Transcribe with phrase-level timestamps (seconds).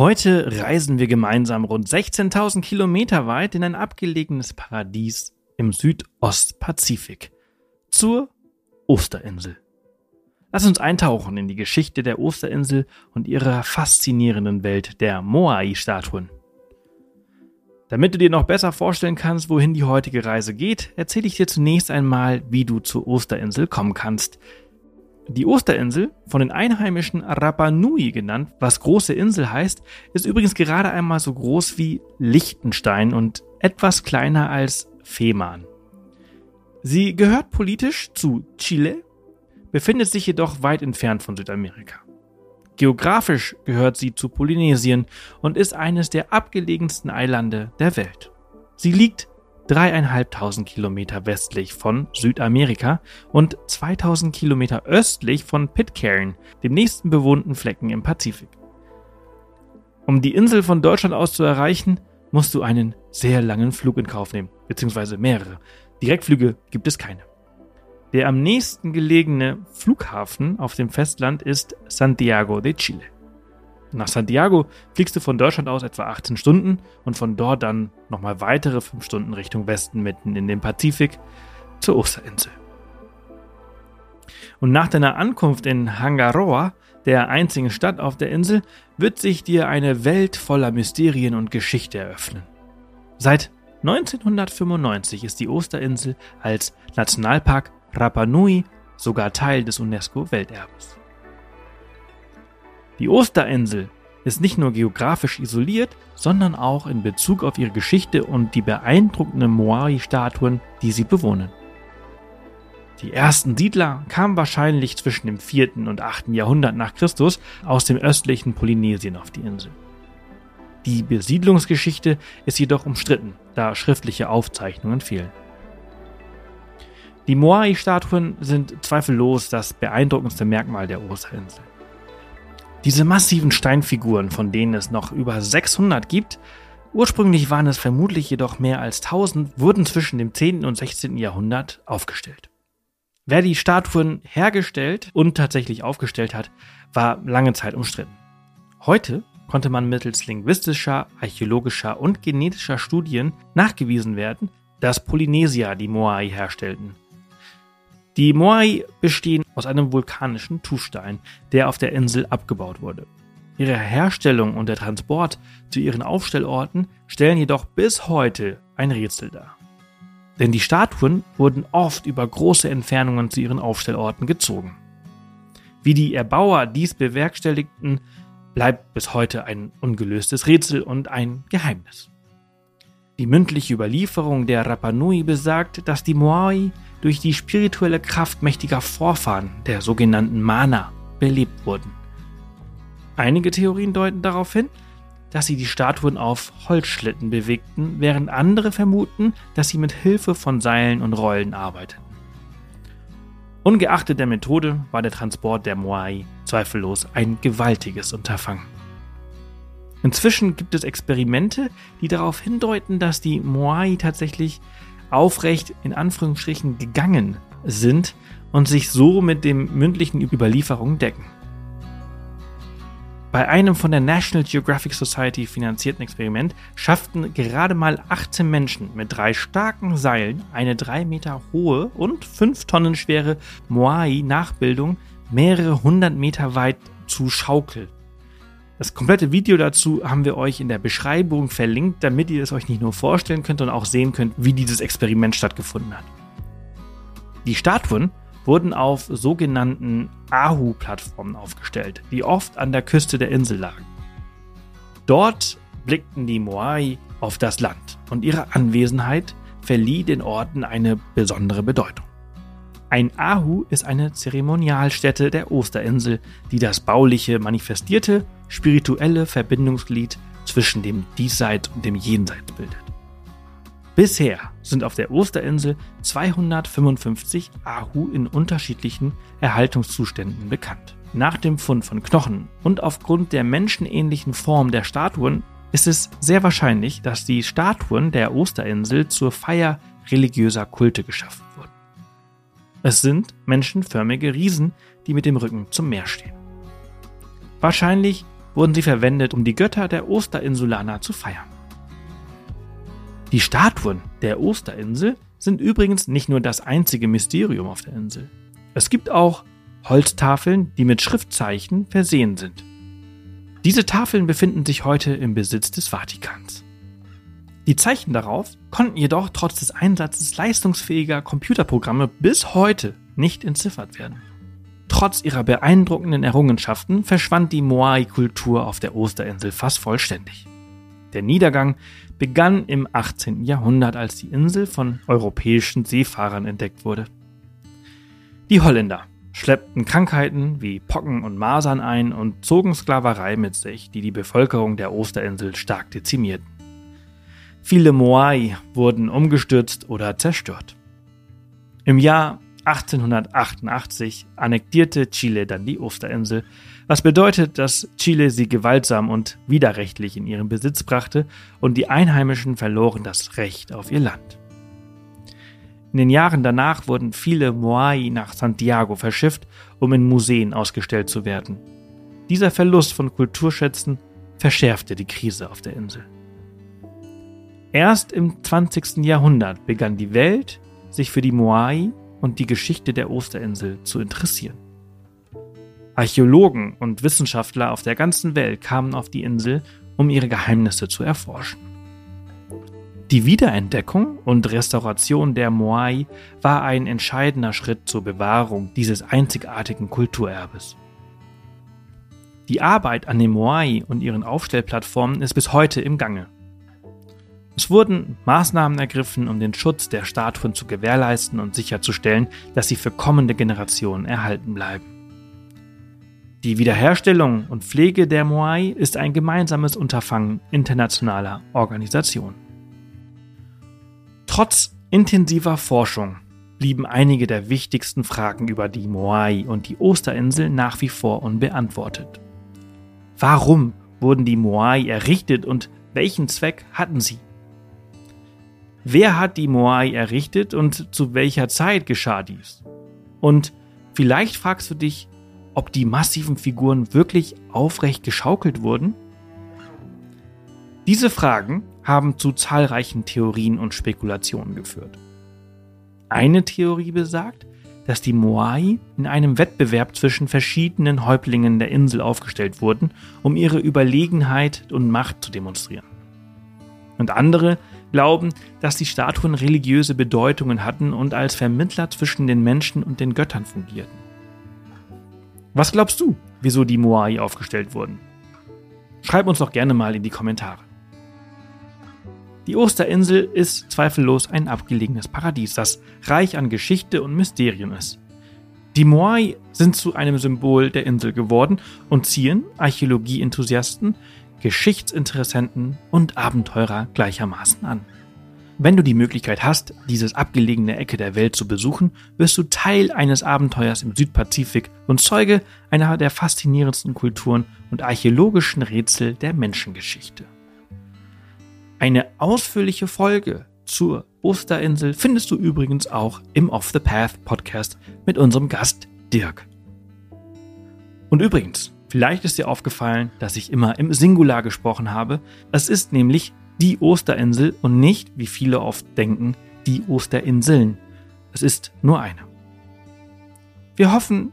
[0.00, 7.32] Heute reisen wir gemeinsam rund 16.000 Kilometer weit in ein abgelegenes Paradies im Südostpazifik
[7.90, 8.30] zur
[8.86, 9.58] Osterinsel.
[10.52, 16.30] Lass uns eintauchen in die Geschichte der Osterinsel und ihrer faszinierenden Welt der Moai-Statuen.
[17.90, 21.46] Damit du dir noch besser vorstellen kannst, wohin die heutige Reise geht, erzähle ich dir
[21.46, 24.38] zunächst einmal, wie du zur Osterinsel kommen kannst,
[25.32, 29.82] die Osterinsel, von den Einheimischen Rapa Nui genannt, was große Insel heißt,
[30.14, 35.66] ist übrigens gerade einmal so groß wie Liechtenstein und etwas kleiner als Fehmarn.
[36.82, 39.02] Sie gehört politisch zu Chile,
[39.70, 42.00] befindet sich jedoch weit entfernt von Südamerika.
[42.76, 45.06] Geografisch gehört sie zu Polynesien
[45.42, 48.32] und ist eines der abgelegensten Eilande der Welt.
[48.76, 49.28] Sie liegt
[49.66, 53.00] dreieinhalbtausend Kilometer westlich von Südamerika
[53.32, 58.48] und 2000 Kilometer östlich von Pitcairn, dem nächsten bewohnten Flecken im Pazifik.
[60.06, 62.00] Um die Insel von Deutschland aus zu erreichen,
[62.32, 65.60] musst du einen sehr langen Flug in Kauf nehmen, beziehungsweise mehrere.
[66.02, 67.22] Direktflüge gibt es keine.
[68.12, 73.02] Der am nächsten gelegene Flughafen auf dem Festland ist Santiago de Chile.
[73.92, 78.40] Nach Santiago fliegst du von Deutschland aus etwa 18 Stunden und von dort dann nochmal
[78.40, 81.18] weitere 5 Stunden Richtung Westen mitten in den Pazifik
[81.80, 82.52] zur Osterinsel.
[84.60, 86.74] Und nach deiner Ankunft in Hangaroa,
[87.06, 88.62] der einzigen Stadt auf der Insel,
[88.96, 92.42] wird sich dir eine Welt voller Mysterien und Geschichte eröffnen.
[93.18, 93.50] Seit
[93.82, 98.64] 1995 ist die Osterinsel als Nationalpark Rapa Nui
[98.96, 100.99] sogar Teil des UNESCO-Welterbes.
[103.00, 103.88] Die Osterinsel
[104.24, 109.50] ist nicht nur geografisch isoliert, sondern auch in Bezug auf ihre Geschichte und die beeindruckenden
[109.50, 111.48] Moai-Statuen, die sie bewohnen.
[113.00, 115.76] Die ersten Siedler kamen wahrscheinlich zwischen dem 4.
[115.76, 116.28] und 8.
[116.28, 119.70] Jahrhundert nach Christus aus dem östlichen Polynesien auf die Insel.
[120.84, 125.30] Die Besiedlungsgeschichte ist jedoch umstritten, da schriftliche Aufzeichnungen fehlen.
[127.26, 131.62] Die Moai-Statuen sind zweifellos das beeindruckendste Merkmal der Osterinsel.
[132.84, 136.38] Diese massiven Steinfiguren, von denen es noch über 600 gibt,
[136.94, 140.64] ursprünglich waren es vermutlich jedoch mehr als 1000, wurden zwischen dem 10.
[140.64, 141.18] und 16.
[141.18, 142.48] Jahrhundert aufgestellt.
[143.26, 146.50] Wer die Statuen hergestellt und tatsächlich aufgestellt hat,
[146.94, 148.16] war lange Zeit umstritten.
[148.86, 154.48] Heute konnte man mittels linguistischer, archäologischer und genetischer Studien nachgewiesen werden,
[154.80, 156.94] dass Polynesier die Moai herstellten
[158.20, 161.20] die Moai bestehen aus einem vulkanischen Tuffstein,
[161.52, 163.06] der auf der Insel abgebaut wurde.
[163.56, 165.38] Ihre Herstellung und der Transport
[165.70, 169.56] zu ihren Aufstellorten stellen jedoch bis heute ein Rätsel dar.
[170.38, 174.76] Denn die Statuen wurden oft über große Entfernungen zu ihren Aufstellorten gezogen.
[175.82, 178.00] Wie die Erbauer dies bewerkstelligten,
[178.54, 182.10] bleibt bis heute ein ungelöstes Rätsel und ein Geheimnis.
[183.20, 186.70] Die mündliche Überlieferung der Rapanui besagt, dass die Moai
[187.02, 191.90] durch die spirituelle Kraft mächtiger Vorfahren, der sogenannten Mana, belebt wurden.
[193.16, 194.70] Einige Theorien deuten darauf hin,
[195.28, 200.62] dass sie die Statuen auf Holzschlitten bewegten, während andere vermuten, dass sie mit Hilfe von
[200.62, 202.02] Seilen und Rollen arbeiteten.
[203.64, 208.79] Ungeachtet der Methode war der Transport der Moai zweifellos ein gewaltiges Unterfangen.
[210.02, 211.70] Inzwischen gibt es Experimente,
[212.00, 214.60] die darauf hindeuten, dass die Moai tatsächlich
[215.10, 218.14] aufrecht in Anführungsstrichen gegangen sind
[218.52, 221.24] und sich so mit dem mündlichen Überlieferungen decken.
[223.32, 229.16] Bei einem von der National Geographic Society finanzierten Experiment schafften gerade mal 18 Menschen mit
[229.16, 233.36] drei starken Seilen eine drei Meter hohe und fünf Tonnen schwere
[233.68, 234.96] Moai-Nachbildung
[235.30, 237.88] mehrere hundert Meter weit zu schaukeln.
[238.80, 242.70] Das komplette Video dazu haben wir euch in der Beschreibung verlinkt, damit ihr es euch
[242.70, 246.04] nicht nur vorstellen könnt, sondern auch sehen könnt, wie dieses Experiment stattgefunden hat.
[247.44, 248.10] Die Statuen
[248.46, 253.84] wurden auf sogenannten Ahu-Plattformen aufgestellt, die oft an der Küste der Insel lagen.
[255.04, 261.62] Dort blickten die Moai auf das Land und ihre Anwesenheit verlieh den Orten eine besondere
[261.62, 262.06] Bedeutung.
[262.90, 266.18] Ein Ahu ist eine Zeremonialstätte der Osterinsel,
[266.50, 272.76] die das bauliche manifestierte, spirituelle Verbindungsglied zwischen dem Diesseits und dem Jenseits bildet.
[273.94, 280.96] Bisher sind auf der Osterinsel 255 Ahu in unterschiedlichen Erhaltungszuständen bekannt.
[281.12, 286.42] Nach dem Fund von Knochen und aufgrund der menschenähnlichen Form der Statuen ist es sehr
[286.42, 289.78] wahrscheinlich, dass die Statuen der Osterinsel zur Feier
[290.10, 291.49] religiöser Kulte geschaffen.
[292.82, 294.72] Es sind menschenförmige Riesen,
[295.06, 296.32] die mit dem Rücken zum Meer stehen.
[297.60, 298.24] Wahrscheinlich
[298.54, 301.46] wurden sie verwendet, um die Götter der Osterinsulaner zu feiern.
[303.32, 308.28] Die Statuen der Osterinsel sind übrigens nicht nur das einzige Mysterium auf der Insel.
[308.74, 309.44] Es gibt auch
[309.84, 312.64] Holztafeln, die mit Schriftzeichen versehen sind.
[313.64, 316.64] Diese Tafeln befinden sich heute im Besitz des Vatikans.
[317.66, 324.22] Die Zeichen darauf konnten jedoch trotz des Einsatzes leistungsfähiger Computerprogramme bis heute nicht entziffert werden.
[324.88, 330.46] Trotz ihrer beeindruckenden Errungenschaften verschwand die Moai-Kultur auf der Osterinsel fast vollständig.
[331.12, 331.76] Der Niedergang
[332.18, 333.44] begann im 18.
[333.44, 337.04] Jahrhundert, als die Insel von europäischen Seefahrern entdeckt wurde.
[338.48, 344.00] Die Holländer schleppten Krankheiten wie Pocken und Masern ein und zogen Sklaverei mit sich, die
[344.00, 346.59] die Bevölkerung der Osterinsel stark dezimierten.
[347.62, 350.76] Viele Moai wurden umgestürzt oder zerstört.
[351.84, 356.44] Im Jahr 1888 annektierte Chile dann die Osterinsel,
[356.86, 361.26] was bedeutet, dass Chile sie gewaltsam und widerrechtlich in ihren Besitz brachte
[361.60, 364.38] und die Einheimischen verloren das Recht auf ihr Land.
[365.92, 369.46] In den Jahren danach wurden viele Moai nach Santiago verschifft,
[369.80, 371.58] um in Museen ausgestellt zu werden.
[372.28, 373.98] Dieser Verlust von Kulturschätzen
[374.38, 376.04] verschärfte die Krise auf der Insel.
[377.72, 379.04] Erst im 20.
[379.04, 381.90] Jahrhundert begann die Welt, sich für die Moai
[382.20, 384.56] und die Geschichte der Osterinsel zu interessieren.
[385.94, 389.62] Archäologen und Wissenschaftler auf der ganzen Welt kamen auf die Insel,
[389.96, 391.60] um ihre Geheimnisse zu erforschen.
[393.10, 396.06] Die Wiederentdeckung und Restauration der Moai
[396.42, 400.76] war ein entscheidender Schritt zur Bewahrung dieses einzigartigen Kulturerbes.
[402.48, 406.26] Die Arbeit an den Moai und ihren Aufstellplattformen ist bis heute im Gange.
[407.60, 412.74] Es wurden Maßnahmen ergriffen, um den Schutz der Statuen zu gewährleisten und sicherzustellen, dass sie
[412.74, 414.86] für kommende Generationen erhalten bleiben.
[416.42, 422.36] Die Wiederherstellung und Pflege der Moai ist ein gemeinsames Unterfangen internationaler Organisationen.
[424.26, 426.16] Trotz intensiver Forschung
[426.58, 432.22] blieben einige der wichtigsten Fragen über die Moai und die Osterinsel nach wie vor unbeantwortet.
[433.18, 437.18] Warum wurden die Moai errichtet und welchen Zweck hatten sie?
[438.84, 442.62] Wer hat die Moai errichtet und zu welcher Zeit geschah dies?
[443.20, 443.52] Und
[443.94, 445.08] vielleicht fragst du dich,
[445.54, 448.94] ob die massiven Figuren wirklich aufrecht geschaukelt wurden?
[450.86, 454.96] Diese Fragen haben zu zahlreichen Theorien und Spekulationen geführt.
[456.08, 457.46] Eine Theorie besagt,
[457.86, 463.58] dass die Moai in einem Wettbewerb zwischen verschiedenen Häuptlingen der Insel aufgestellt wurden, um ihre
[463.58, 465.89] Überlegenheit und Macht zu demonstrieren.
[467.00, 467.56] Und andere
[467.92, 468.28] glauben,
[468.60, 473.46] dass die Statuen religiöse Bedeutungen hatten und als Vermittler zwischen den Menschen und den Göttern
[473.46, 473.96] fungierten.
[475.54, 478.00] Was glaubst du, wieso die Moai aufgestellt wurden?
[479.00, 480.60] Schreib uns doch gerne mal in die Kommentare.
[482.46, 487.98] Die Osterinsel ist zweifellos ein abgelegenes Paradies, das reich an Geschichte und Mysterien ist.
[488.76, 493.94] Die Moai sind zu einem Symbol der Insel geworden und ziehen Archäologie-Enthusiasten,
[494.40, 497.80] Geschichtsinteressenten und Abenteurer gleichermaßen an.
[498.62, 502.92] Wenn du die Möglichkeit hast, dieses abgelegene Ecke der Welt zu besuchen, wirst du Teil
[502.92, 510.24] eines Abenteuers im Südpazifik und Zeuge einer der faszinierendsten Kulturen und archäologischen Rätsel der Menschengeschichte.
[511.78, 518.18] Eine ausführliche Folge zur Osterinsel findest du übrigens auch im Off the Path Podcast mit
[518.18, 519.46] unserem Gast Dirk.
[521.08, 525.20] Und übrigens, vielleicht ist dir aufgefallen, dass ich immer im Singular gesprochen habe.
[525.52, 530.78] Es ist nämlich die Osterinsel und nicht, wie viele oft denken, die Osterinseln.
[531.32, 532.20] Es ist nur eine.
[533.76, 534.32] Wir hoffen,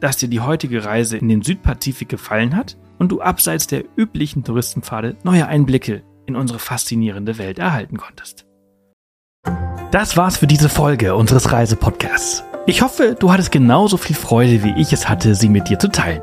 [0.00, 4.44] dass dir die heutige Reise in den Südpazifik gefallen hat und du abseits der üblichen
[4.44, 8.46] Touristenpfade neue Einblicke in unsere faszinierende Welt erhalten konntest.
[9.90, 12.44] Das war's für diese Folge unseres Reisepodcasts.
[12.66, 15.88] Ich hoffe, du hattest genauso viel Freude, wie ich es hatte, sie mit dir zu
[15.88, 16.22] teilen.